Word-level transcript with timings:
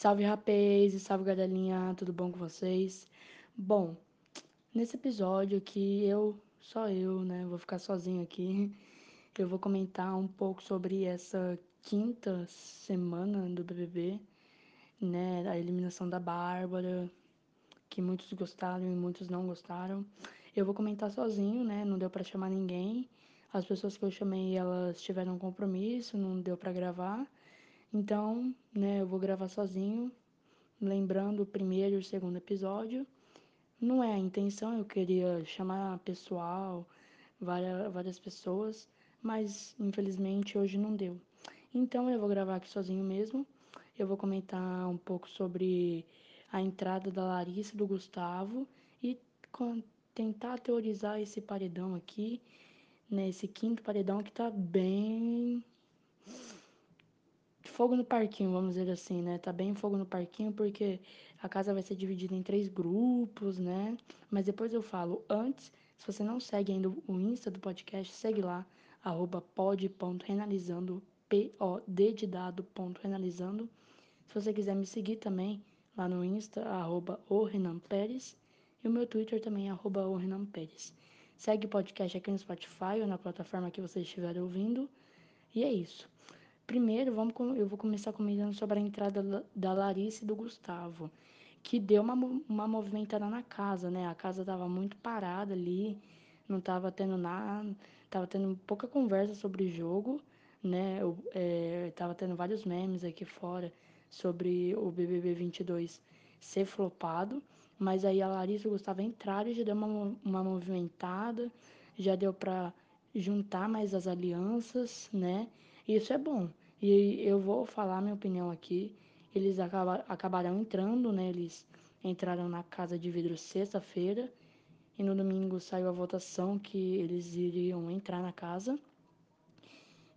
Salve 0.00 0.22
rapaz, 0.22 1.02
salve 1.02 1.24
gadelinha, 1.24 1.92
tudo 1.96 2.12
bom 2.12 2.30
com 2.30 2.38
vocês? 2.38 3.10
Bom, 3.56 3.96
nesse 4.72 4.94
episódio 4.94 5.58
aqui 5.58 6.04
eu, 6.04 6.38
só 6.60 6.88
eu, 6.88 7.24
né, 7.24 7.44
vou 7.48 7.58
ficar 7.58 7.80
sozinho 7.80 8.22
aqui. 8.22 8.72
Eu 9.36 9.48
vou 9.48 9.58
comentar 9.58 10.16
um 10.16 10.28
pouco 10.28 10.62
sobre 10.62 11.02
essa 11.02 11.58
quinta 11.82 12.46
semana 12.46 13.48
do 13.48 13.64
BBB, 13.64 14.20
né, 15.00 15.44
a 15.48 15.58
eliminação 15.58 16.08
da 16.08 16.20
Bárbara, 16.20 17.10
que 17.90 18.00
muitos 18.00 18.32
gostaram 18.34 18.84
e 18.88 18.94
muitos 18.94 19.28
não 19.28 19.48
gostaram. 19.48 20.06
Eu 20.54 20.64
vou 20.64 20.74
comentar 20.74 21.10
sozinho, 21.10 21.64
né, 21.64 21.84
não 21.84 21.98
deu 21.98 22.08
para 22.08 22.22
chamar 22.22 22.50
ninguém. 22.50 23.08
As 23.52 23.64
pessoas 23.64 23.96
que 23.96 24.04
eu 24.04 24.12
chamei, 24.12 24.56
elas 24.56 25.02
tiveram 25.02 25.34
um 25.34 25.38
compromisso, 25.40 26.16
não 26.16 26.40
deu 26.40 26.56
para 26.56 26.72
gravar. 26.72 27.26
Então, 27.92 28.54
né, 28.72 29.00
eu 29.00 29.06
vou 29.06 29.18
gravar 29.18 29.48
sozinho, 29.48 30.12
lembrando 30.80 31.42
o 31.42 31.46
primeiro 31.46 31.96
e 31.96 31.98
o 31.98 32.04
segundo 32.04 32.36
episódio. 32.36 33.06
Não 33.80 34.02
é 34.04 34.12
a 34.12 34.18
intenção, 34.18 34.76
eu 34.76 34.84
queria 34.84 35.44
chamar 35.44 35.98
pessoal, 36.00 36.86
várias, 37.40 37.92
várias 37.92 38.18
pessoas, 38.18 38.88
mas 39.22 39.74
infelizmente 39.80 40.58
hoje 40.58 40.76
não 40.76 40.94
deu. 40.94 41.18
Então 41.74 42.10
eu 42.10 42.18
vou 42.18 42.28
gravar 42.28 42.56
aqui 42.56 42.68
sozinho 42.68 43.04
mesmo. 43.04 43.46
Eu 43.98 44.06
vou 44.06 44.16
comentar 44.16 44.88
um 44.88 44.96
pouco 44.96 45.28
sobre 45.28 46.04
a 46.52 46.60
entrada 46.60 47.10
da 47.10 47.24
Larissa 47.24 47.74
e 47.74 47.76
do 47.76 47.86
Gustavo 47.86 48.66
e 49.02 49.18
tentar 50.14 50.58
teorizar 50.58 51.20
esse 51.20 51.40
paredão 51.40 51.94
aqui, 51.94 52.40
né, 53.10 53.28
esse 53.28 53.48
quinto 53.48 53.82
paredão 53.82 54.22
que 54.22 54.30
tá 54.30 54.50
bem 54.50 55.64
fogo 57.78 57.94
no 57.94 58.04
parquinho, 58.04 58.50
vamos 58.50 58.74
dizer 58.74 58.90
assim, 58.90 59.22
né? 59.22 59.38
Tá 59.38 59.52
bem 59.52 59.72
fogo 59.72 59.96
no 59.96 60.04
parquinho 60.04 60.52
porque 60.52 60.98
a 61.40 61.48
casa 61.48 61.72
vai 61.72 61.80
ser 61.80 61.94
dividida 61.94 62.34
em 62.34 62.42
três 62.42 62.66
grupos, 62.66 63.56
né? 63.56 63.96
Mas 64.28 64.46
depois 64.46 64.74
eu 64.74 64.82
falo. 64.82 65.24
Antes, 65.30 65.72
se 65.96 66.04
você 66.04 66.24
não 66.24 66.40
segue 66.40 66.72
ainda 66.72 66.88
o 66.88 67.20
Insta 67.20 67.52
do 67.52 67.60
podcast, 67.60 68.12
segue 68.12 68.42
lá, 68.42 68.66
arroba 69.00 69.40
pod.renalizando, 69.54 71.00
P-O-D 71.28 72.12
de 72.14 72.26
dado, 72.26 72.64
ponto 72.64 73.00
renalizando. 73.00 73.70
Se 74.26 74.34
você 74.34 74.52
quiser 74.52 74.74
me 74.74 74.84
seguir 74.84 75.14
também, 75.14 75.62
lá 75.96 76.08
no 76.08 76.24
Insta, 76.24 76.62
arroba 76.62 77.20
o 77.28 77.44
Renan 77.44 77.78
Pérez. 77.78 78.36
E 78.82 78.88
o 78.88 78.90
meu 78.90 79.06
Twitter 79.06 79.40
também, 79.40 79.70
arroba 79.70 80.04
o 80.04 80.16
Renan 80.16 80.46
Pérez. 80.46 80.92
Segue 81.36 81.66
o 81.66 81.70
podcast 81.70 82.18
aqui 82.18 82.28
no 82.28 82.38
Spotify 82.40 83.00
ou 83.00 83.06
na 83.06 83.16
plataforma 83.16 83.70
que 83.70 83.80
você 83.80 84.00
estiver 84.00 84.36
ouvindo. 84.36 84.90
E 85.54 85.62
é 85.62 85.72
isso. 85.72 86.08
Primeiro, 86.68 87.14
vamos, 87.14 87.34
eu 87.56 87.66
vou 87.66 87.78
começar 87.78 88.12
comentando 88.12 88.52
sobre 88.52 88.78
a 88.78 88.82
entrada 88.82 89.42
da 89.56 89.72
Larissa 89.72 90.22
e 90.22 90.26
do 90.26 90.36
Gustavo, 90.36 91.10
que 91.62 91.80
deu 91.80 92.02
uma, 92.02 92.12
uma 92.46 92.68
movimentada 92.68 93.24
na 93.24 93.42
casa, 93.42 93.90
né? 93.90 94.06
A 94.06 94.14
casa 94.14 94.44
tava 94.44 94.68
muito 94.68 94.94
parada 94.98 95.54
ali, 95.54 95.96
não 96.46 96.60
tava 96.60 96.92
tendo 96.92 97.16
nada, 97.16 97.74
tava 98.10 98.26
tendo 98.26 98.54
pouca 98.66 98.86
conversa 98.86 99.34
sobre 99.34 99.64
o 99.64 99.70
jogo, 99.70 100.20
né? 100.62 100.98
Eu, 101.00 101.16
é, 101.34 101.90
tendo 102.18 102.36
vários 102.36 102.66
memes 102.66 103.02
aqui 103.02 103.24
fora 103.24 103.72
sobre 104.10 104.76
o 104.76 104.90
BBB 104.90 105.32
22 105.32 105.98
ser 106.38 106.66
flopado, 106.66 107.42
mas 107.78 108.04
aí 108.04 108.20
a 108.20 108.28
Larissa 108.28 108.66
e 108.66 108.68
o 108.68 108.72
Gustavo 108.72 109.00
entraram 109.00 109.48
e 109.50 109.54
já 109.54 109.64
deu 109.64 109.74
uma, 109.74 110.14
uma 110.22 110.44
movimentada, 110.44 111.50
já 111.98 112.14
deu 112.14 112.34
para 112.34 112.74
juntar 113.14 113.70
mais 113.70 113.94
as 113.94 114.06
alianças, 114.06 115.08
né? 115.10 115.48
Isso 115.88 116.12
é 116.12 116.18
bom. 116.18 116.50
E 116.82 117.22
eu 117.26 117.40
vou 117.40 117.64
falar 117.64 118.02
minha 118.02 118.14
opinião 118.14 118.50
aqui. 118.50 118.94
Eles 119.34 119.58
acaba, 119.58 120.04
acabaram 120.06 120.60
entrando, 120.60 121.10
né? 121.10 121.30
Eles 121.30 121.66
entraram 122.04 122.46
na 122.46 122.62
casa 122.62 122.98
de 122.98 123.10
vidro 123.10 123.38
sexta-feira. 123.38 124.30
E 124.98 125.02
no 125.02 125.14
domingo 125.14 125.58
saiu 125.58 125.88
a 125.88 125.92
votação 125.92 126.58
que 126.58 126.96
eles 126.96 127.34
iriam 127.34 127.90
entrar 127.90 128.20
na 128.20 128.32
casa. 128.32 128.78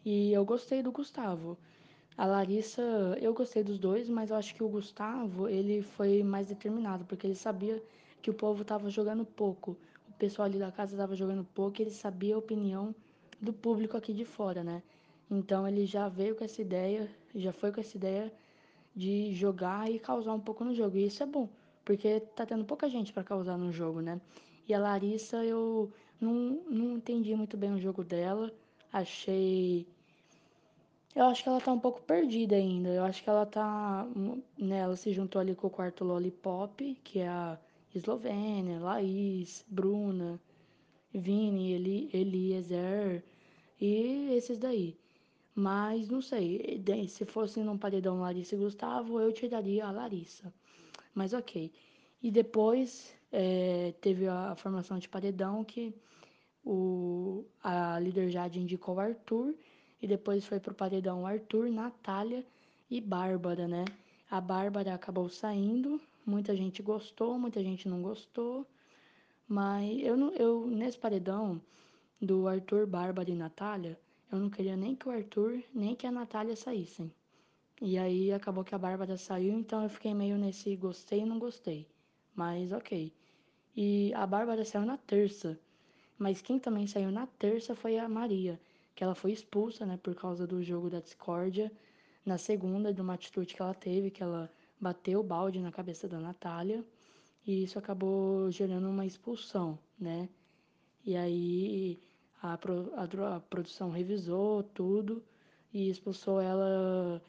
E 0.04 0.34
eu 0.34 0.44
gostei 0.44 0.84
do 0.84 0.92
Gustavo. 0.92 1.58
A 2.18 2.26
Larissa, 2.26 2.82
eu 3.22 3.34
gostei 3.34 3.64
dos 3.64 3.80
dois, 3.80 4.10
mas 4.10 4.30
eu 4.30 4.36
acho 4.36 4.54
que 4.54 4.64
o 4.64 4.68
Gustavo, 4.68 5.48
ele 5.48 5.82
foi 5.82 6.22
mais 6.22 6.48
determinado, 6.48 7.06
porque 7.06 7.26
ele 7.26 7.36
sabia 7.36 7.82
que 8.22 8.30
o 8.30 8.34
povo 8.34 8.64
estava 8.64 8.90
jogando 8.90 9.24
pouco. 9.24 9.78
O 10.10 10.14
pessoal 10.20 10.48
ali 10.48 10.60
da 10.60 10.70
casa 10.70 10.96
estava 10.96 11.16
jogando 11.16 11.46
pouco 11.56 11.80
e 11.80 11.84
ele 11.84 11.92
sabia 11.92 12.36
a 12.36 12.40
opinião 12.40 12.94
do 13.40 13.54
público 13.54 13.96
aqui 13.96 14.14
de 14.14 14.26
fora, 14.26 14.64
né? 14.64 14.84
Então 15.32 15.66
ele 15.66 15.86
já 15.86 16.10
veio 16.10 16.36
com 16.36 16.44
essa 16.44 16.62
ideia, 16.62 17.10
já 17.34 17.54
foi 17.54 17.72
com 17.72 17.80
essa 17.80 17.96
ideia 17.96 18.32
de 18.94 19.34
jogar 19.34 19.90
e 19.90 19.98
causar 19.98 20.34
um 20.34 20.42
pouco 20.42 20.66
no 20.66 20.76
jogo. 20.76 20.98
E 20.98 21.06
isso 21.06 21.24
é 21.24 21.26
bom, 21.26 21.48
porque 21.86 22.20
tá 22.36 22.46
tendo 22.46 22.66
pouca 22.66 22.90
gente 22.90 23.14
para 23.14 23.24
causar 23.24 23.58
no 23.58 23.72
jogo, 23.72 24.02
né? 24.02 24.20
E 24.68 24.74
a 24.74 24.80
Larissa, 24.80 25.44
eu 25.46 25.90
não, 26.20 26.62
não 26.70 26.98
entendi 26.98 27.34
muito 27.34 27.56
bem 27.56 27.74
o 27.74 27.80
jogo 27.80 28.04
dela. 28.04 28.52
Achei. 28.92 29.88
Eu 31.16 31.26
acho 31.26 31.44
que 31.44 31.50
ela 31.50 31.62
tá 31.62 31.72
um 31.72 31.80
pouco 31.80 32.02
perdida 32.02 32.56
ainda. 32.58 32.90
Eu 32.90 33.06
acho 33.06 33.24
que 33.24 33.30
ela 33.30 33.46
tá. 33.46 34.06
Né, 34.58 34.80
ela 34.80 34.98
se 34.98 35.14
juntou 35.14 35.40
ali 35.40 35.56
com 35.56 35.68
o 35.68 35.70
quarto 35.70 36.04
Lollipop, 36.04 36.98
que 37.04 37.20
é 37.20 37.28
a 37.30 37.58
Eslovênia, 37.96 38.80
Laís, 38.80 39.66
Bruna, 39.68 40.40
Vini, 41.14 41.74
Eli, 41.74 42.10
Eliezer 42.14 43.24
e 43.80 44.34
esses 44.34 44.58
daí. 44.58 45.01
Mas 45.54 46.10
não 46.10 46.22
sei, 46.22 46.82
se 47.10 47.26
fosse 47.26 47.60
num 47.62 47.78
paredão 47.78 48.22
Larissa 48.22 48.56
e 48.56 48.58
Gustavo, 48.58 49.20
eu 49.20 49.34
tiraria 49.34 49.86
a 49.86 49.92
Larissa. 49.92 50.54
Mas 51.14 51.34
ok. 51.34 51.72
E 52.24 52.32
depois 52.32 53.14
é, 53.32 53.94
teve 54.00 54.28
a, 54.28 54.56
formação 54.56 54.98
de 54.98 55.10
paredão 55.10 55.64
que 55.64 55.94
o, 56.64 57.46
a 57.62 58.00
líder 58.00 58.30
Jade 58.30 58.60
indicou 58.60 58.96
o 58.96 59.00
Arthur. 59.00 59.56
E 60.02 60.08
depois 60.08 60.46
foi 60.46 60.60
pro 60.60 60.74
paredão 60.74 61.28
Arthur, 61.28 61.70
Natália 61.70 62.46
e 62.90 63.00
Bárbara, 63.02 63.68
né? 63.68 63.86
A 64.30 64.40
Bárbara 64.40 64.94
acabou 64.94 65.30
saindo. 65.30 66.00
Muita 66.26 66.56
gente 66.56 66.82
gostou, 66.82 67.38
muita 67.38 67.62
gente 67.62 67.90
não 67.90 68.02
gostou. 68.02 68.66
Mas 69.48 70.00
eu, 70.02 70.18
eu 70.36 70.68
nesse 70.68 70.98
paredão 70.98 71.62
do 72.22 72.48
Arthur, 72.48 72.88
Bárbara 72.88 73.30
e 73.30 73.36
Natália 73.36 74.00
eu 74.32 74.40
não 74.40 74.50
queria 74.50 74.78
nem 74.78 74.96
que 74.96 75.08
o 75.08 75.12
Arthur, 75.12 75.62
nem 75.74 75.96
que 75.96 76.08
a 76.08 76.12
Natália 76.12 76.56
saíssem. 76.56 77.12
E 77.82 77.98
aí 77.98 78.32
acabou 78.32 78.64
que 78.64 78.74
a 78.74 78.78
Bárbara 78.78 79.18
saiu, 79.18 79.58
então 79.58 79.84
eu 79.84 79.90
fiquei 79.90 80.14
meio 80.14 80.38
nesse 80.38 80.76
gostei 80.76 81.22
e 81.22 81.26
não 81.26 81.40
gostei. 81.40 81.88
Mas 82.36 82.72
ok. 82.72 83.12
E 83.76 84.14
a 84.14 84.26
Bárbara 84.26 84.64
saiu 84.64 84.86
na 84.86 84.98
terça. 84.98 85.60
Mas 86.18 86.42
quem 86.42 86.60
também 86.60 86.88
saiu 86.88 87.12
na 87.12 87.26
terça 87.26 87.76
foi 87.76 87.98
a 87.98 88.08
Maria, 88.08 88.60
que 88.94 89.04
ela 89.04 89.16
foi 89.16 89.32
expulsa, 89.32 89.86
né, 89.86 89.98
por 89.98 90.14
causa 90.16 90.46
do 90.46 90.62
jogo 90.62 90.90
da 90.90 91.00
discórdia. 91.00 91.72
Na 92.26 92.38
segunda, 92.38 92.94
de 92.94 93.02
uma 93.02 93.16
atitude 93.16 93.56
que 93.56 93.62
ela 93.62 93.74
teve, 93.74 94.12
que 94.12 94.22
ela 94.22 94.50
bateu 94.80 95.20
o 95.20 95.24
balde 95.24 95.60
na 95.60 95.72
cabeça 95.72 96.08
da 96.08 96.20
Natália. 96.20 96.86
E 97.46 97.64
isso 97.64 97.80
acabou 97.80 98.52
gerando 98.52 98.88
uma 98.88 99.06
expulsão, 99.06 99.80
né? 100.00 100.30
E 101.04 101.16
aí 101.18 102.00
a, 102.42 102.54
a, 102.54 103.36
a 103.36 103.40
produção 103.40 103.90
revisou 103.90 104.64
tudo 104.64 105.24
e 105.74 105.90
expulsou 105.90 106.42
ela 106.42 107.22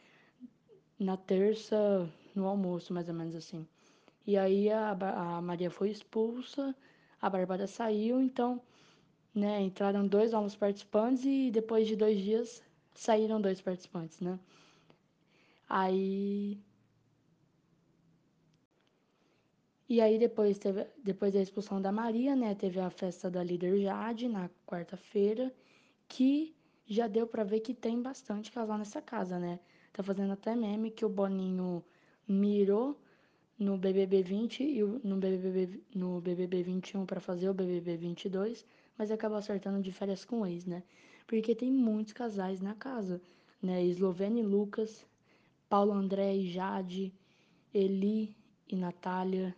na 0.98 1.16
terça 1.16 2.08
no 2.34 2.46
almoço, 2.46 2.92
mais 2.94 3.08
ou 3.08 3.14
menos 3.14 3.34
assim. 3.34 3.66
E 4.26 4.36
aí 4.36 4.70
a, 4.70 4.90
a 4.90 5.42
Maria 5.42 5.70
foi 5.70 5.90
expulsa, 5.90 6.74
a 7.20 7.28
Bárbara 7.28 7.66
saiu, 7.66 8.20
então, 8.20 8.60
né, 9.34 9.60
entraram 9.60 10.06
dois 10.06 10.32
novos 10.32 10.54
participantes 10.56 11.24
e 11.24 11.50
depois 11.50 11.86
de 11.86 11.96
dois 11.96 12.18
dias 12.20 12.62
saíram 12.94 13.40
dois 13.40 13.60
participantes, 13.60 14.20
né? 14.20 14.38
Aí 15.68 16.58
E 19.92 20.00
aí 20.00 20.18
depois, 20.18 20.58
teve, 20.58 20.86
depois 21.04 21.34
da 21.34 21.42
expulsão 21.42 21.78
da 21.78 21.92
Maria, 21.92 22.34
né, 22.34 22.54
teve 22.54 22.80
a 22.80 22.88
festa 22.88 23.30
da 23.30 23.44
líder 23.44 23.78
Jade 23.78 24.26
na 24.26 24.48
quarta-feira, 24.66 25.54
que 26.08 26.56
já 26.86 27.06
deu 27.06 27.26
para 27.26 27.44
ver 27.44 27.60
que 27.60 27.74
tem 27.74 28.00
bastante 28.00 28.50
casal 28.50 28.78
nessa 28.78 29.02
casa, 29.02 29.38
né? 29.38 29.60
Tá 29.92 30.02
fazendo 30.02 30.32
até 30.32 30.56
meme 30.56 30.90
que 30.90 31.04
o 31.04 31.10
Boninho 31.10 31.84
mirou 32.26 32.98
no 33.58 33.76
BBB 33.76 34.22
20 34.22 34.62
e 34.62 34.82
no 34.82 35.16
BBB, 35.18 35.82
no 35.94 36.22
BBB 36.22 36.62
21 36.62 37.04
para 37.04 37.20
fazer 37.20 37.50
o 37.50 37.54
BBB 37.54 37.98
22, 37.98 38.64
mas 38.96 39.10
acabou 39.10 39.36
acertando 39.36 39.82
de 39.82 39.92
férias 39.92 40.24
com 40.24 40.40
o 40.40 40.46
ex, 40.46 40.64
né? 40.64 40.82
Porque 41.26 41.54
tem 41.54 41.70
muitos 41.70 42.14
casais 42.14 42.62
na 42.62 42.74
casa, 42.74 43.20
né? 43.60 43.84
Eslovênia 43.84 44.40
e 44.42 44.46
Lucas, 44.46 45.04
Paulo 45.68 45.92
André 45.92 46.34
e 46.34 46.50
Jade, 46.50 47.12
Eli 47.74 48.34
e 48.66 48.74
Natália, 48.74 49.54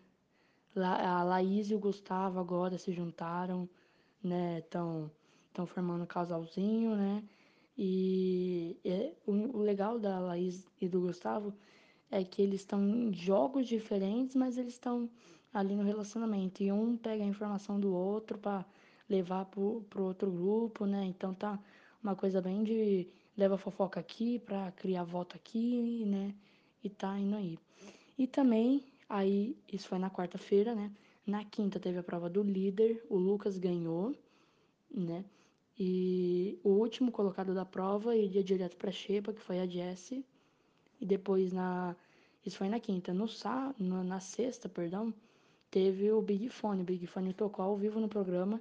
a 0.77 1.23
Laís 1.23 1.71
e 1.71 1.75
o 1.75 1.79
Gustavo 1.79 2.39
agora 2.41 2.79
se 2.79 2.93
juntaram, 2.93 3.69
né? 4.23 4.59
Estão 4.59 5.11
estão 5.55 5.67
formando 5.67 6.03
um 6.03 6.07
casalzinho, 6.07 6.97
né? 6.97 7.23
E 7.79 8.77
é, 8.85 9.13
o, 9.27 9.33
o, 9.59 9.63
legal 9.63 9.99
da 9.99 10.19
Laís 10.19 10.67
e 10.81 10.89
do 10.89 11.01
Gustavo 11.01 11.55
é 12.11 12.25
que 12.25 12.43
eles 12.43 12.61
estão 12.61 12.83
em 12.83 13.13
jogos 13.15 13.69
diferentes, 13.69 14.35
mas 14.35 14.59
eles 14.59 14.75
estão 14.75 15.09
ali 15.53 15.75
no 15.77 15.85
relacionamento. 15.85 16.63
E 16.63 16.73
um 16.73 16.97
pega 16.97 17.23
a 17.23 17.27
informação 17.27 17.79
do 17.79 17.95
outro 17.95 18.39
para 18.39 18.65
levar 19.09 19.45
pro, 19.47 19.85
pro 19.89 20.05
outro 20.05 20.31
grupo, 20.31 20.87
né? 20.87 21.05
Então 21.05 21.33
tá 21.35 21.59
uma 22.03 22.17
coisa 22.17 22.41
bem 22.43 22.65
de 22.65 23.09
leva 23.37 23.57
fofoca 23.57 24.01
aqui 24.01 24.39
para 24.41 24.73
criar 24.73 25.05
voto 25.05 25.37
aqui, 25.37 26.05
né? 26.05 26.35
E 26.83 26.91
tá 26.91 27.19
indo 27.19 27.37
aí. 27.37 27.59
E 28.19 28.27
também, 28.27 28.85
aí, 29.09 29.57
isso 29.73 29.89
foi 29.89 29.99
na 29.99 30.11
quarta-feira, 30.11 30.75
né? 30.75 30.91
Na 31.27 31.45
quinta 31.45 31.81
teve 31.81 31.99
a 31.99 32.03
prova 32.03 32.29
do 32.29 32.43
líder, 32.43 33.05
o 33.09 33.17
Lucas 33.17 33.59
ganhou, 33.59 34.15
né? 34.91 35.25
E 35.79 36.59
o 36.63 36.71
último 36.71 37.11
colocado 37.11 37.55
da 37.55 37.65
prova 37.65 38.15
iria 38.15 38.45
direto 38.45 38.77
para 38.77 38.93
Xepa, 38.93 39.33
que 39.33 39.41
foi 39.41 39.59
a 39.61 39.67
Jessie. 39.67 40.25
E 41.01 41.07
depois 41.07 41.53
na 41.53 41.97
isso 42.45 42.59
foi 42.59 42.69
na 42.69 42.79
quinta, 42.79 43.15
no 43.15 43.27
sá, 43.27 43.75
na 43.79 44.21
sexta, 44.21 44.69
perdão, 44.69 45.15
teve 45.71 46.13
o 46.13 46.21
Big 46.21 46.51
Fone. 46.51 46.83
O 46.83 46.85
Big 46.85 47.07
Fone 47.07 47.33
tocou 47.33 47.65
ao 47.65 47.77
vivo 47.77 47.99
no 47.99 48.09
programa 48.09 48.61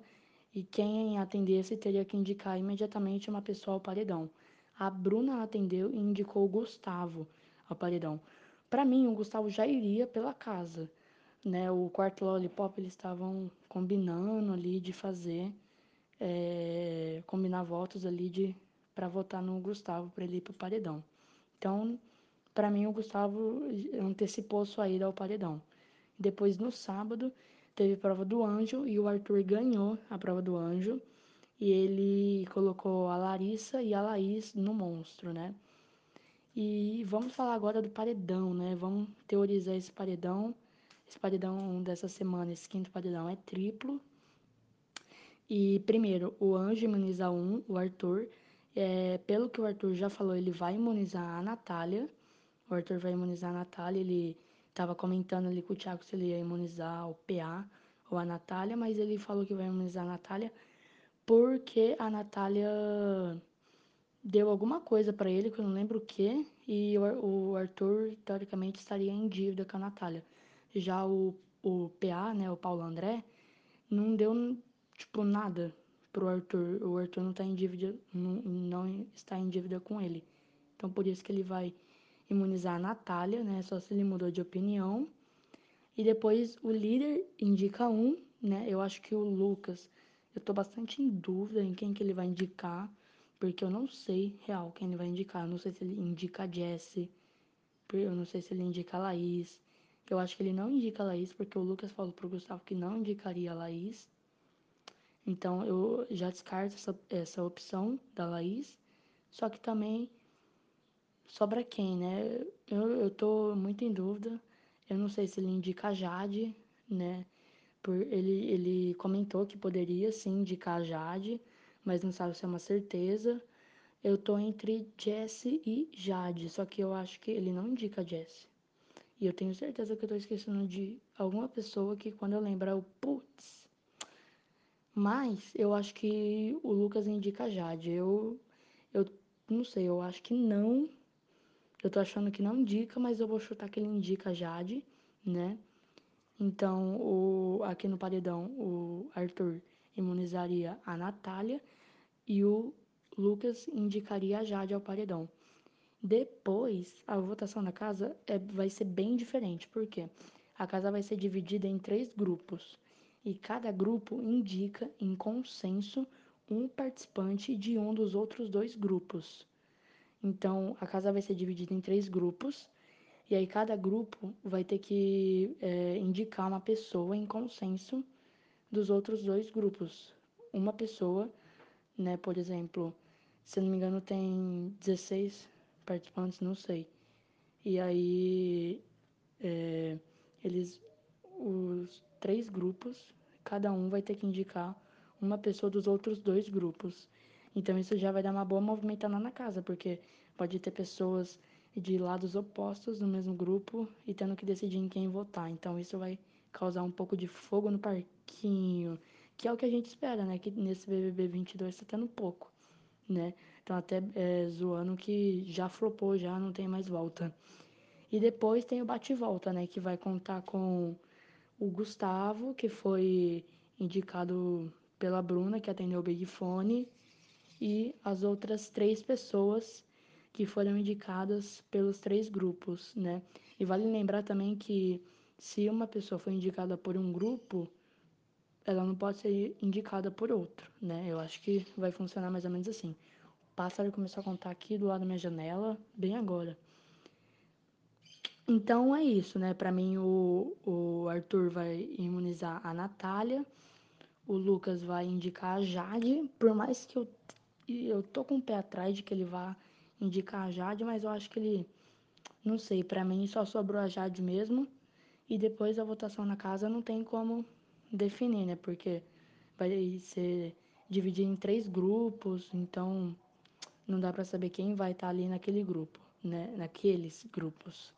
e 0.56 0.64
quem 0.64 1.20
atendesse 1.20 1.76
teria 1.76 2.06
que 2.06 2.16
indicar 2.16 2.58
imediatamente 2.58 3.30
uma 3.30 3.42
pessoa 3.42 3.76
ao 3.76 3.82
paredão. 3.82 4.30
A 4.80 4.90
Bruna 4.90 5.44
atendeu 5.44 5.92
e 5.92 5.98
indicou 5.98 6.46
o 6.46 6.48
Gustavo 6.48 7.28
ao 7.68 7.76
paredão. 7.76 8.22
Para 8.74 8.86
mim, 8.86 9.06
o 9.06 9.14
Gustavo 9.14 9.52
já 9.52 9.68
iria 9.68 10.08
pela 10.08 10.34
casa, 10.34 10.90
né? 11.46 11.70
O 11.70 11.92
quarto 11.92 12.26
Lollipop 12.26 12.76
eles 12.82 12.94
estavam 12.94 13.52
combinando 13.70 14.52
ali 14.52 14.80
de 14.80 14.92
fazer 14.92 15.54
é, 16.20 17.22
combinar 17.28 17.62
votos 17.62 18.04
ali 18.04 18.28
de 18.28 18.56
para 18.96 19.08
votar 19.08 19.44
no 19.44 19.60
Gustavo 19.60 20.10
para 20.10 20.24
ele 20.24 20.38
ir 20.38 20.42
pro 20.42 20.54
paredão. 20.54 21.04
Então, 21.60 22.00
para 22.52 22.72
mim 22.72 22.88
o 22.88 22.92
Gustavo 22.92 23.62
antecipou 24.02 24.66
sua 24.66 24.90
ida 24.90 25.06
ao 25.06 25.14
paredão. 25.14 25.62
Depois 26.18 26.58
no 26.58 26.72
sábado 26.72 27.32
teve 27.76 27.96
prova 27.96 28.26
do 28.26 28.44
Anjo 28.44 28.88
e 28.88 29.00
o 29.00 29.08
Arthur 29.08 29.44
ganhou 29.44 30.00
a 30.10 30.18
prova 30.18 30.42
do 30.42 30.58
Anjo 30.58 31.00
e 31.60 31.70
ele 31.70 32.48
colocou 32.48 33.08
a 33.08 33.18
Larissa 33.18 33.84
e 33.84 33.94
a 33.94 34.02
Laís 34.02 34.56
no 34.56 34.74
monstro, 34.74 35.32
né? 35.32 35.54
E 36.56 37.04
vamos 37.08 37.34
falar 37.34 37.56
agora 37.56 37.82
do 37.82 37.90
paredão, 37.90 38.54
né? 38.54 38.76
Vamos 38.76 39.08
teorizar 39.28 39.76
esse 39.76 39.92
paredão. 39.92 40.54
Esse 41.08 41.20
paredão 41.20 41.82
dessa 41.84 42.08
semana, 42.08 42.54
esse 42.54 42.68
quinto 42.70 42.90
paredão 42.92 43.30
é 43.30 43.36
triplo, 43.36 44.02
e 45.50 45.82
primeiro, 45.82 46.36
o 46.40 46.56
anjo 46.56 46.86
imuniza 46.86 47.30
um, 47.30 47.64
o 47.68 47.78
Arthur. 47.78 48.28
É, 48.76 49.20
pelo 49.20 49.50
que 49.50 49.62
o 49.62 49.66
Arthur 49.66 49.94
já 49.94 50.10
falou, 50.10 50.36
ele 50.36 50.52
vai 50.52 50.76
imunizar 50.76 51.24
a 51.24 51.42
Natália. 51.42 52.10
O 52.70 52.74
Arthur 52.74 52.98
vai 53.00 53.12
imunizar 53.12 53.52
a 53.52 53.60
Natália. 53.60 54.00
Ele 54.00 54.38
estava 54.70 54.96
comentando 54.96 55.48
ali 55.48 55.62
com 55.62 55.74
o 55.74 55.76
Thiago 55.76 56.04
se 56.04 56.16
ele 56.16 56.28
ia 56.28 56.40
imunizar 56.40 57.08
o 57.10 57.14
PA 57.14 57.70
ou 58.10 58.18
a 58.18 58.26
Natália, 58.26 58.76
mas 58.76 58.98
ele 58.98 59.18
falou 59.18 59.46
que 59.46 59.54
vai 59.54 59.68
imunizar 59.68 60.06
a 60.06 60.10
Natália 60.10 60.52
porque 61.26 61.96
a 62.00 62.10
Natália 62.10 62.70
deu 64.24 64.50
alguma 64.50 64.80
coisa 64.80 65.12
para 65.12 65.30
ele, 65.30 65.52
que 65.52 65.60
eu 65.60 65.66
não 65.66 65.74
lembro 65.74 65.98
o 65.98 66.02
que, 66.02 66.48
e 66.68 66.96
o 66.98 67.56
Arthur, 67.56 68.16
teoricamente, 68.24 68.80
estaria 68.80 69.12
em 69.12 69.28
dívida 69.28 69.66
com 69.66 69.78
a 69.78 69.82
Natália. 69.82 70.24
Já 70.74 71.06
o, 71.06 71.36
o 71.62 71.90
PA, 72.00 72.34
né, 72.34 72.50
o 72.50 72.56
Paulo 72.56 72.82
André, 72.82 73.24
não 73.90 74.16
deu 74.16 74.58
tipo, 74.98 75.24
nada 75.24 75.76
pro 76.12 76.28
Arthur. 76.28 76.82
O 76.84 76.98
Arthur 76.98 77.22
não 77.22 77.34
tá 77.34 77.44
em 77.44 77.54
dívida, 77.54 77.94
não, 78.14 78.42
não 78.42 79.06
está 79.14 79.38
em 79.38 79.50
dívida 79.50 79.80
com 79.80 80.00
ele. 80.00 80.24
Então, 80.76 80.90
por 80.90 81.06
isso 81.06 81.24
que 81.24 81.32
ele 81.32 81.44
vai 81.44 81.74
imunizar 82.30 82.76
a 82.76 82.80
Natália, 82.80 83.44
né? 83.44 83.62
Só 83.62 83.80
se 83.80 83.94
ele 83.94 84.04
mudou 84.04 84.32
de 84.32 84.42
opinião. 84.42 85.08
E 85.98 86.04
depois 86.04 86.58
o 86.64 86.72
líder 86.72 87.26
indica 87.40 87.90
um, 87.90 88.18
né? 88.42 88.66
Eu 88.68 88.82
acho 88.82 89.02
que 89.02 89.14
o 89.14 89.24
Lucas, 89.24 89.90
eu 90.34 90.42
tô 90.42 90.54
bastante 90.54 91.02
em 91.02 91.10
dúvida 91.10 91.62
em 91.62 91.74
quem 91.74 91.94
que 91.94 92.02
ele 92.02 92.14
vai 92.14 92.26
indicar, 92.26 92.92
porque 93.44 93.62
eu 93.62 93.70
não 93.70 93.86
sei 93.90 94.40
real 94.46 94.72
quem 94.72 94.88
ele 94.88 94.96
vai 94.96 95.06
indicar. 95.06 95.44
Eu 95.44 95.50
não 95.50 95.58
sei 95.58 95.74
se 95.74 95.84
ele 95.84 96.00
indica 96.00 96.44
a 96.44 96.48
Jessie, 96.48 97.12
eu 97.92 98.16
não 98.16 98.26
sei 98.26 98.42
se 98.42 98.54
ele 98.54 98.64
indica 98.64 98.96
a 98.96 99.02
Laís. 99.02 99.60
Eu 100.10 100.18
acho 100.18 100.38
que 100.38 100.44
ele 100.44 100.54
não 100.54 100.72
indica 100.72 101.04
a 101.04 101.08
Laís, 101.08 101.34
porque 101.34 101.58
o 101.58 101.62
Lucas 101.62 101.92
falou 101.92 102.14
pro 102.14 102.30
Gustavo 102.30 102.64
que 102.66 102.74
não 102.74 103.00
indicaria 103.00 103.52
a 103.52 103.54
Laís. 103.54 104.10
Então 105.28 105.66
eu 105.66 106.08
já 106.10 106.30
descarto 106.30 106.76
essa, 106.76 106.98
essa 107.10 107.44
opção 107.44 108.00
da 108.16 108.26
Laís. 108.26 108.78
Só 109.30 109.50
que 109.50 109.60
também 109.60 110.10
sobra 111.28 111.66
quem, 111.66 111.98
né? 111.98 112.46
Eu, 112.66 112.92
eu 112.92 113.12
tô 113.12 113.54
muito 113.58 113.84
em 113.84 113.92
dúvida. 113.92 114.42
Eu 114.90 114.98
não 114.98 115.10
sei 115.10 115.28
se 115.28 115.42
ele 115.42 115.50
indica 115.50 115.90
a 115.90 115.94
Jade, 115.94 116.56
né? 116.90 117.26
Por, 117.82 117.94
ele, 117.94 118.50
ele 118.50 118.94
comentou 118.94 119.46
que 119.46 119.58
poderia 119.58 120.14
sim 120.14 120.30
indicar 120.40 120.80
a 120.80 120.84
Jade, 120.86 121.42
mas 121.84 122.04
não 122.04 122.12
sabe 122.12 122.36
se 122.38 122.46
é 122.46 122.48
uma 122.48 122.60
certeza. 122.60 123.42
Eu 124.04 124.18
tô 124.18 124.38
entre 124.38 124.88
Jesse 124.98 125.62
e 125.66 125.90
Jade, 125.94 126.50
só 126.50 126.66
que 126.66 126.82
eu 126.82 126.94
acho 126.94 127.20
que 127.20 127.32
ele 127.32 127.52
não 127.52 127.68
indica 127.68 128.04
Jesse. 128.06 128.48
E 129.20 129.26
eu 129.26 129.34
tenho 129.34 129.54
certeza 129.56 129.96
que 129.96 130.04
eu 130.04 130.10
tô 130.10 130.16
esquecendo 130.16 130.68
de 130.68 131.00
alguma 131.18 131.48
pessoa 131.48 131.96
que 131.96 132.12
quando 132.12 132.34
eu 132.34 132.40
lembrar, 132.40 132.76
o 132.76 132.84
putz, 133.00 133.70
mas 134.94 135.52
eu 135.56 135.74
acho 135.74 135.94
que 135.94 136.58
o 136.62 136.72
Lucas 136.72 137.08
indica 137.08 137.50
Jade. 137.50 137.90
Eu, 137.92 138.40
eu 138.94 139.06
não 139.50 139.64
sei, 139.64 139.86
eu 139.88 140.02
acho 140.02 140.22
que 140.22 140.34
não. 140.34 140.90
Eu 141.82 141.90
tô 141.90 142.00
achando 142.00 142.32
que 142.32 142.42
não 142.42 142.60
indica, 142.60 143.00
mas 143.00 143.20
eu 143.20 143.28
vou 143.28 143.40
chutar 143.40 143.70
que 143.70 143.80
ele 143.80 143.88
indica 143.88 144.34
Jade, 144.34 144.84
né? 145.26 145.58
Então, 146.40 146.98
o, 146.98 147.62
aqui 147.64 147.88
no 147.88 147.98
paredão, 147.98 148.46
o 148.58 149.10
Arthur 149.16 149.62
imunizaria 149.96 150.80
a 150.86 150.98
Natália 150.98 151.62
e 152.28 152.44
o 152.44 152.74
Lucas 153.18 153.68
indicaria 153.68 154.40
a 154.40 154.44
Jade 154.44 154.74
ao 154.74 154.82
paredão. 154.82 155.30
Depois, 156.02 157.02
a 157.08 157.18
votação 157.18 157.64
da 157.64 157.72
casa 157.72 158.16
é, 158.28 158.38
vai 158.38 158.70
ser 158.70 158.86
bem 158.86 159.16
diferente, 159.16 159.68
porque 159.68 160.10
a 160.58 160.68
casa 160.68 160.92
vai 160.92 161.02
ser 161.02 161.16
dividida 161.16 161.68
em 161.68 161.78
três 161.78 162.12
grupos 162.16 162.78
e 163.24 163.34
cada 163.34 163.72
grupo 163.72 164.22
indica 164.22 164.90
em 165.00 165.16
consenso 165.16 166.06
um 166.50 166.68
participante 166.68 167.56
de 167.56 167.78
um 167.78 167.94
dos 167.94 168.16
outros 168.16 168.50
dois 168.50 168.76
grupos. 168.76 169.48
Então, 170.22 170.76
a 170.80 170.86
casa 170.86 171.12
vai 171.12 171.22
ser 171.22 171.36
dividida 171.36 171.74
em 171.74 171.82
três 171.82 172.10
grupos, 172.10 172.68
e 173.30 173.36
aí 173.36 173.48
cada 173.48 173.76
grupo 173.76 174.34
vai 174.44 174.64
ter 174.64 174.80
que 174.80 175.56
é, 175.62 175.98
indicar 175.98 176.48
uma 176.48 176.60
pessoa 176.60 177.16
em 177.16 177.26
consenso 177.26 178.04
dos 178.74 178.90
outros 178.90 179.22
dois 179.22 179.52
grupos. 179.52 180.16
Uma 180.52 180.74
pessoa, 180.74 181.32
né, 181.96 182.18
por 182.18 182.38
exemplo, 182.40 182.94
se 183.46 183.62
não 183.62 183.70
me 183.70 183.78
engano, 183.78 184.02
tem 184.02 184.76
16 184.82 185.48
participantes, 185.86 186.40
não 186.40 186.56
sei. 186.56 186.90
E 187.64 187.80
aí, 187.80 188.84
é, 189.40 190.00
eles, 190.44 190.82
os 191.38 192.04
três 192.20 192.50
grupos, 192.50 193.14
cada 193.44 193.72
um 193.72 193.90
vai 193.90 194.02
ter 194.02 194.16
que 194.16 194.26
indicar 194.26 194.76
uma 195.22 195.38
pessoa 195.38 195.70
dos 195.70 195.86
outros 195.86 196.20
dois 196.20 196.50
grupos. 196.50 197.08
Então 197.56 197.78
isso 197.78 197.96
já 197.96 198.12
vai 198.12 198.24
dar 198.24 198.32
uma 198.32 198.44
boa 198.44 198.60
movimentada 198.60 199.20
na 199.20 199.32
casa, 199.32 199.62
porque 199.62 200.00
pode 200.36 200.60
ter 200.60 200.72
pessoas 200.72 201.40
de 201.78 202.00
lados 202.00 202.36
opostos 202.36 203.00
no 203.00 203.08
mesmo 203.08 203.36
grupo 203.36 203.88
e 204.08 204.16
tendo 204.16 204.36
que 204.36 204.46
decidir 204.46 204.78
em 204.78 204.90
quem 204.90 205.08
votar. 205.10 205.52
Então 205.52 205.80
isso 205.80 206.00
vai 206.00 206.18
causar 206.54 206.84
um 206.84 206.92
pouco 206.92 207.18
de 207.18 207.28
fogo 207.28 207.70
no 207.70 207.80
parquinho, 207.80 208.98
que 209.36 209.48
é 209.48 209.52
o 209.52 209.58
que 209.58 209.66
a 209.66 209.70
gente 209.70 209.88
espera, 209.88 210.24
né? 210.24 210.38
Que 210.38 210.52
nesse 210.52 210.90
BBB 210.90 211.28
22 211.28 211.76
tá 211.76 211.84
tendo 211.86 212.08
pouco, 212.08 212.50
né? 213.10 213.34
Então 213.64 213.76
até 213.76 214.02
é, 214.16 214.48
zoando 214.48 214.96
que 214.96 215.44
já 215.48 215.68
flopou, 215.68 216.18
já 216.18 216.40
não 216.40 216.54
tem 216.54 216.68
mais 216.68 216.88
volta. 216.88 217.36
E 218.12 218.20
depois 218.20 218.64
tem 218.64 218.82
o 218.82 218.86
bate-volta, 218.86 219.52
né? 219.52 219.66
Que 219.68 219.80
vai 219.80 219.98
contar 219.98 220.44
com 220.44 220.96
o 221.60 221.70
Gustavo, 221.70 222.54
que 222.54 222.70
foi 222.70 223.44
indicado 223.80 224.72
pela 225.00 225.22
Bruna, 225.22 225.60
que 225.60 225.70
atendeu 225.70 226.00
o 226.00 226.04
Big 226.04 226.26
Fone, 226.26 226.88
e 227.60 227.96
as 228.04 228.24
outras 228.24 228.70
três 228.70 229.02
pessoas 229.02 229.84
que 230.32 230.46
foram 230.46 230.78
indicadas 230.78 231.64
pelos 231.72 232.00
três 232.00 232.30
grupos, 232.30 232.94
né? 232.96 233.22
E 233.60 233.66
vale 233.66 233.86
lembrar 233.86 234.24
também 234.24 234.56
que 234.56 235.02
se 235.44 235.68
uma 235.70 235.86
pessoa 235.86 236.18
foi 236.18 236.32
indicada 236.34 236.78
por 236.78 236.96
um 236.96 237.12
grupo, 237.12 237.68
ela 238.66 238.82
não 238.82 238.96
pode 238.96 239.18
ser 239.18 239.58
indicada 239.62 240.10
por 240.10 240.32
outro, 240.32 240.72
né? 240.82 241.06
Eu 241.06 241.20
acho 241.20 241.42
que 241.42 241.68
vai 241.78 241.92
funcionar 241.92 242.32
mais 242.32 242.46
ou 242.46 242.50
menos 242.50 242.66
assim. 242.70 242.92
O 242.92 243.54
pássaro 243.54 243.92
começou 243.92 244.22
a 244.22 244.24
contar 244.24 244.52
aqui 244.52 244.78
do 244.78 244.86
lado 244.86 245.02
da 245.02 245.06
minha 245.06 245.18
janela, 245.18 245.78
bem 245.94 246.16
agora. 246.16 246.58
Então 248.48 248.96
é 248.96 249.04
isso, 249.04 249.38
né? 249.38 249.54
Para 249.54 249.70
mim, 249.70 249.98
o, 249.98 250.56
o 250.66 251.10
Arthur 251.10 251.50
vai 251.50 251.94
imunizar 251.98 252.66
a 252.66 252.74
Natália, 252.74 253.46
o 254.26 254.38
Lucas 254.38 254.82
vai 254.82 255.06
indicar 255.06 255.58
a 255.58 255.62
Jade, 255.62 256.24
por 256.40 256.56
mais 256.56 256.86
que 256.86 256.98
eu, 256.98 257.08
eu 257.68 258.02
tô 258.02 258.24
com 258.24 258.38
o 258.38 258.42
pé 258.42 258.56
atrás 258.56 258.96
de 258.96 259.04
que 259.04 259.14
ele 259.14 259.26
vá 259.26 259.58
indicar 260.00 260.48
a 260.48 260.52
Jade, 260.52 260.86
mas 260.86 261.04
eu 261.04 261.10
acho 261.10 261.30
que 261.30 261.38
ele, 261.38 261.68
Não 262.46 262.58
sei, 262.58 262.82
para 262.82 263.04
mim 263.04 263.28
só 263.28 263.44
sobrou 263.44 263.82
a 263.82 263.88
Jade 263.88 264.22
mesmo. 264.22 264.66
E 265.30 265.38
depois 265.38 265.80
a 265.80 265.84
votação 265.84 266.26
na 266.26 266.36
casa 266.36 266.70
não 266.70 266.82
tem 266.82 267.04
como 267.04 267.46
definir, 267.92 268.46
né? 268.46 268.56
Porque 268.56 269.02
vai 269.58 269.98
ser 270.00 270.56
dividido 270.90 271.32
em 271.32 271.36
três 271.36 271.68
grupos, 271.68 272.50
então 272.54 273.16
não 273.88 274.00
dá 274.00 274.12
para 274.12 274.26
saber 274.26 274.50
quem 274.50 274.76
vai 274.76 274.92
estar 274.92 275.08
tá 275.08 275.10
ali 275.10 275.28
naquele 275.28 275.64
grupo, 275.64 276.00
né? 276.24 276.54
Naqueles 276.58 277.26
grupos. 277.32 277.94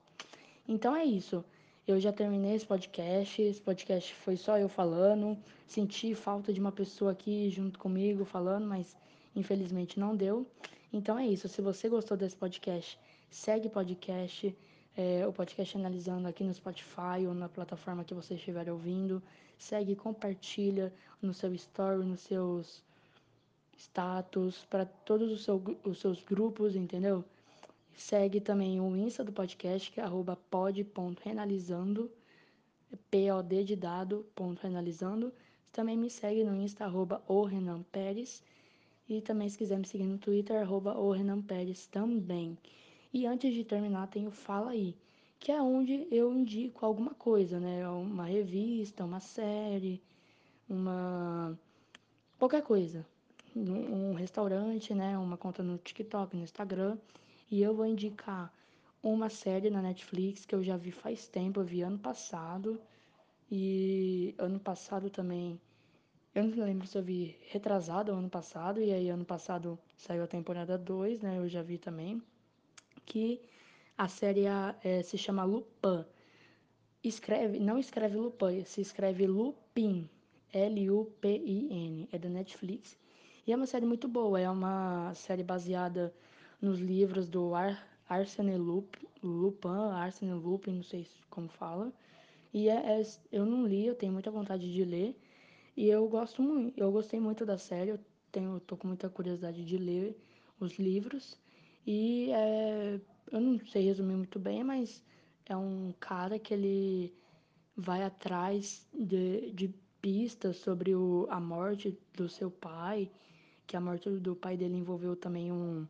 Então 0.67 0.95
é 0.95 1.05
isso. 1.05 1.43
Eu 1.87 1.99
já 1.99 2.11
terminei 2.11 2.55
esse 2.55 2.65
podcast. 2.65 3.41
Esse 3.41 3.61
podcast 3.61 4.13
foi 4.15 4.35
só 4.35 4.57
eu 4.57 4.67
falando. 4.67 5.37
Senti 5.67 6.15
falta 6.15 6.51
de 6.51 6.59
uma 6.59 6.71
pessoa 6.71 7.11
aqui 7.11 7.49
junto 7.51 7.77
comigo 7.77 8.25
falando, 8.25 8.65
mas 8.65 8.97
infelizmente 9.35 9.99
não 9.99 10.15
deu. 10.15 10.47
Então 10.91 11.19
é 11.19 11.27
isso. 11.27 11.47
Se 11.47 11.61
você 11.61 11.87
gostou 11.87 12.17
desse 12.17 12.35
podcast, 12.35 12.97
segue 13.29 13.69
podcast. 13.69 14.55
É, 14.97 15.27
o 15.27 15.33
podcast 15.33 15.77
analisando 15.77 16.27
aqui 16.27 16.43
no 16.43 16.53
Spotify 16.53 17.27
ou 17.27 17.33
na 17.33 17.49
plataforma 17.49 18.03
que 18.03 18.13
você 18.13 18.35
estiver 18.35 18.69
ouvindo. 18.69 19.21
Segue, 19.57 19.95
compartilha 19.95 20.93
no 21.21 21.33
seu 21.33 21.53
story, 21.53 22.05
nos 22.05 22.21
seus 22.21 22.83
status, 23.77 24.65
para 24.69 24.85
todos 24.85 25.31
os, 25.31 25.43
seu, 25.43 25.61
os 25.83 25.99
seus 25.99 26.23
grupos, 26.23 26.75
entendeu? 26.75 27.23
Segue 27.95 28.41
também 28.41 28.79
o 28.79 28.95
Insta 28.95 29.23
do 29.23 29.31
podcast, 29.31 29.91
que 29.91 29.99
é 29.99 30.03
arroba 30.03 30.37
pod.renalizando, 30.49 32.11
P-O-D 33.09 33.63
de 33.63 33.75
dado, 33.75 34.25
ponto 34.35 34.61
renalizando. 34.61 35.33
Também 35.71 35.97
me 35.97 36.09
segue 36.09 36.43
no 36.43 36.55
Insta, 36.55 36.85
arroba 36.85 37.21
o 37.27 37.43
Renan 37.43 37.83
Pérez. 37.91 38.43
E 39.07 39.21
também, 39.21 39.47
se 39.49 39.57
quiser 39.57 39.77
me 39.77 39.85
seguir 39.85 40.05
no 40.05 40.17
Twitter, 40.17 40.61
arroba 40.61 40.97
o 40.97 41.11
Renan 41.11 41.41
Pérez 41.41 41.85
também. 41.87 42.57
E 43.15 43.25
antes 43.25 43.53
de 43.53 43.63
terminar, 43.63 44.07
tem 44.07 44.27
o 44.27 44.29
Fala 44.29 44.71
Aí, 44.71 44.93
que 45.39 45.49
é 45.49 45.61
onde 45.61 46.05
eu 46.11 46.33
indico 46.33 46.85
alguma 46.85 47.13
coisa, 47.13 47.61
né? 47.61 47.87
Uma 47.87 48.25
revista, 48.25 49.05
uma 49.05 49.21
série, 49.21 50.03
uma... 50.67 51.57
qualquer 52.37 52.61
coisa. 52.61 53.07
Um 53.55 54.11
restaurante, 54.15 54.93
né? 54.93 55.17
Uma 55.17 55.37
conta 55.37 55.63
no 55.63 55.77
TikTok, 55.77 56.35
no 56.35 56.43
Instagram. 56.43 56.97
E 57.49 57.61
eu 57.61 57.73
vou 57.73 57.85
indicar 57.85 58.53
uma 59.01 59.29
série 59.29 59.69
na 59.69 59.81
Netflix 59.81 60.45
que 60.45 60.53
eu 60.53 60.61
já 60.61 60.75
vi 60.75 60.91
faz 60.91 61.25
tempo, 61.25 61.61
eu 61.61 61.63
vi 61.63 61.83
ano 61.83 61.97
passado. 61.97 62.81
E 63.49 64.35
ano 64.37 64.59
passado 64.59 65.09
também. 65.09 65.57
Eu 66.33 66.43
não 66.43 66.65
lembro 66.65 66.85
se 66.85 66.97
eu 66.97 67.01
vi 67.01 67.37
retrasado 67.49 68.11
ano 68.11 68.29
passado, 68.29 68.81
e 68.81 68.91
aí 68.91 69.07
ano 69.07 69.23
passado 69.23 69.79
saiu 69.95 70.25
a 70.25 70.27
temporada 70.27 70.77
2, 70.77 71.21
né? 71.21 71.37
Eu 71.37 71.47
já 71.47 71.61
vi 71.61 71.77
também. 71.77 72.21
Que 73.05 73.41
a 73.97 74.07
série 74.07 74.45
é, 74.83 75.03
se 75.03 75.17
chama 75.17 75.43
Lupin. 75.43 76.05
Escreve, 77.03 77.59
não 77.59 77.77
escreve 77.77 78.17
Lupin, 78.17 78.63
se 78.65 78.81
escreve 78.81 79.27
Lupin. 79.27 80.09
L-U-P-I-N. 80.53 82.07
É 82.11 82.17
da 82.17 82.29
Netflix. 82.29 82.97
E 83.45 83.51
é 83.51 83.55
uma 83.55 83.65
série 83.65 83.85
muito 83.85 84.07
boa. 84.07 84.39
É 84.39 84.49
uma 84.49 85.13
série 85.13 85.43
baseada 85.43 86.13
nos 86.61 86.79
livros 86.79 87.27
do 87.27 87.53
Ar, 87.53 87.87
Arsène 88.09 88.57
Lupin, 88.57 89.67
Arsène 89.93 90.33
Lupin, 90.33 90.71
não 90.71 90.83
sei 90.83 91.07
como 91.29 91.47
fala. 91.49 91.93
E 92.53 92.69
é, 92.69 93.01
é, 93.01 93.03
eu 93.31 93.45
não 93.45 93.67
li, 93.67 93.85
eu 93.85 93.95
tenho 93.95 94.13
muita 94.13 94.31
vontade 94.31 94.71
de 94.71 94.83
ler. 94.85 95.15
E 95.75 95.89
eu 95.89 96.07
gosto 96.07 96.41
muito, 96.41 96.79
eu 96.79 96.91
gostei 96.91 97.19
muito 97.19 97.45
da 97.45 97.57
série, 97.57 97.91
eu 97.91 97.99
tenho, 98.31 98.53
eu 98.55 98.59
tô 98.61 98.77
com 98.77 98.87
muita 98.87 99.09
curiosidade 99.09 99.65
de 99.65 99.77
ler 99.77 100.17
os 100.59 100.79
livros. 100.79 101.37
E 101.85 102.31
é, 102.31 102.99
eu 103.31 103.39
não 103.39 103.59
sei 103.67 103.83
resumir 103.85 104.15
muito 104.15 104.39
bem, 104.39 104.63
mas 104.63 105.03
é 105.45 105.55
um 105.55 105.93
cara 105.99 106.39
que 106.39 106.53
ele 106.53 107.13
vai 107.75 108.03
atrás 108.03 108.87
de, 108.93 109.51
de 109.51 109.73
pistas 110.01 110.57
sobre 110.57 110.95
o, 110.95 111.27
a 111.29 111.39
morte 111.39 111.97
do 112.13 112.29
seu 112.29 112.49
pai, 112.49 113.11
que 113.67 113.75
a 113.75 113.81
morte 113.81 114.09
do 114.09 114.35
pai 114.35 114.57
dele 114.57 114.77
envolveu 114.77 115.15
também 115.15 115.51
um, 115.51 115.87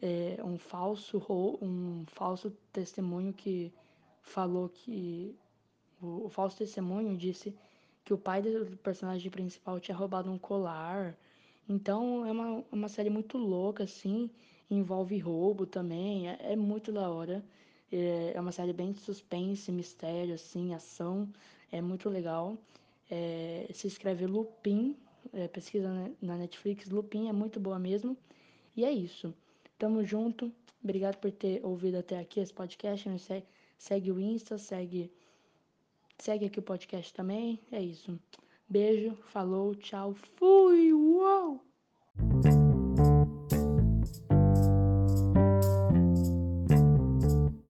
é, 0.00 0.40
um 0.44 0.58
falso 0.58 1.18
um 1.60 2.04
falso 2.06 2.50
testemunho 2.72 3.32
que 3.32 3.72
falou 4.22 4.68
que 4.68 5.36
o, 6.00 6.26
o, 6.26 6.28
falso 6.28 6.58
testemunho 6.58 7.16
disse 7.16 7.54
que 8.04 8.12
o 8.12 8.18
pai 8.18 8.42
do 8.42 8.76
personagem 8.78 9.30
principal 9.30 9.80
tinha 9.80 9.96
roubado 9.96 10.30
um 10.30 10.38
colar. 10.38 11.16
Então 11.68 12.26
é 12.26 12.32
uma, 12.32 12.64
uma 12.70 12.88
série 12.88 13.10
muito 13.10 13.38
louca 13.38 13.84
assim, 13.84 14.30
envolve 14.70 15.18
roubo 15.18 15.66
também, 15.66 16.28
é, 16.28 16.38
é 16.52 16.56
muito 16.56 16.92
da 16.92 17.08
hora. 17.10 17.44
É, 17.92 18.32
é 18.34 18.40
uma 18.40 18.52
série 18.52 18.72
bem 18.72 18.92
de 18.92 19.00
suspense, 19.00 19.70
mistério, 19.70 20.34
assim, 20.34 20.74
ação, 20.74 21.28
é 21.70 21.80
muito 21.80 22.08
legal. 22.08 22.58
É, 23.10 23.68
se 23.72 23.86
escreve 23.86 24.26
Lupin, 24.26 24.96
é, 25.32 25.48
pesquisa 25.48 25.88
na 26.20 26.36
Netflix, 26.36 26.88
Lupin 26.88 27.28
é 27.28 27.32
muito 27.32 27.60
boa 27.60 27.78
mesmo. 27.78 28.16
E 28.76 28.84
é 28.84 28.90
isso. 28.90 29.34
Tamo 29.78 30.04
junto. 30.04 30.52
Obrigado 30.82 31.16
por 31.18 31.30
ter 31.30 31.64
ouvido 31.64 31.98
até 31.98 32.18
aqui 32.18 32.40
esse 32.40 32.52
podcast. 32.52 33.08
Segue, 33.18 33.46
segue 33.78 34.12
o 34.12 34.20
Insta, 34.20 34.58
segue, 34.58 35.10
segue 36.18 36.46
aqui 36.46 36.58
o 36.58 36.62
podcast 36.62 37.12
também. 37.12 37.58
É 37.72 37.80
isso. 37.80 38.18
Beijo, 38.68 39.14
falou, 39.26 39.74
tchau, 39.74 40.14
fui, 40.14 40.92
uou! 40.92 41.73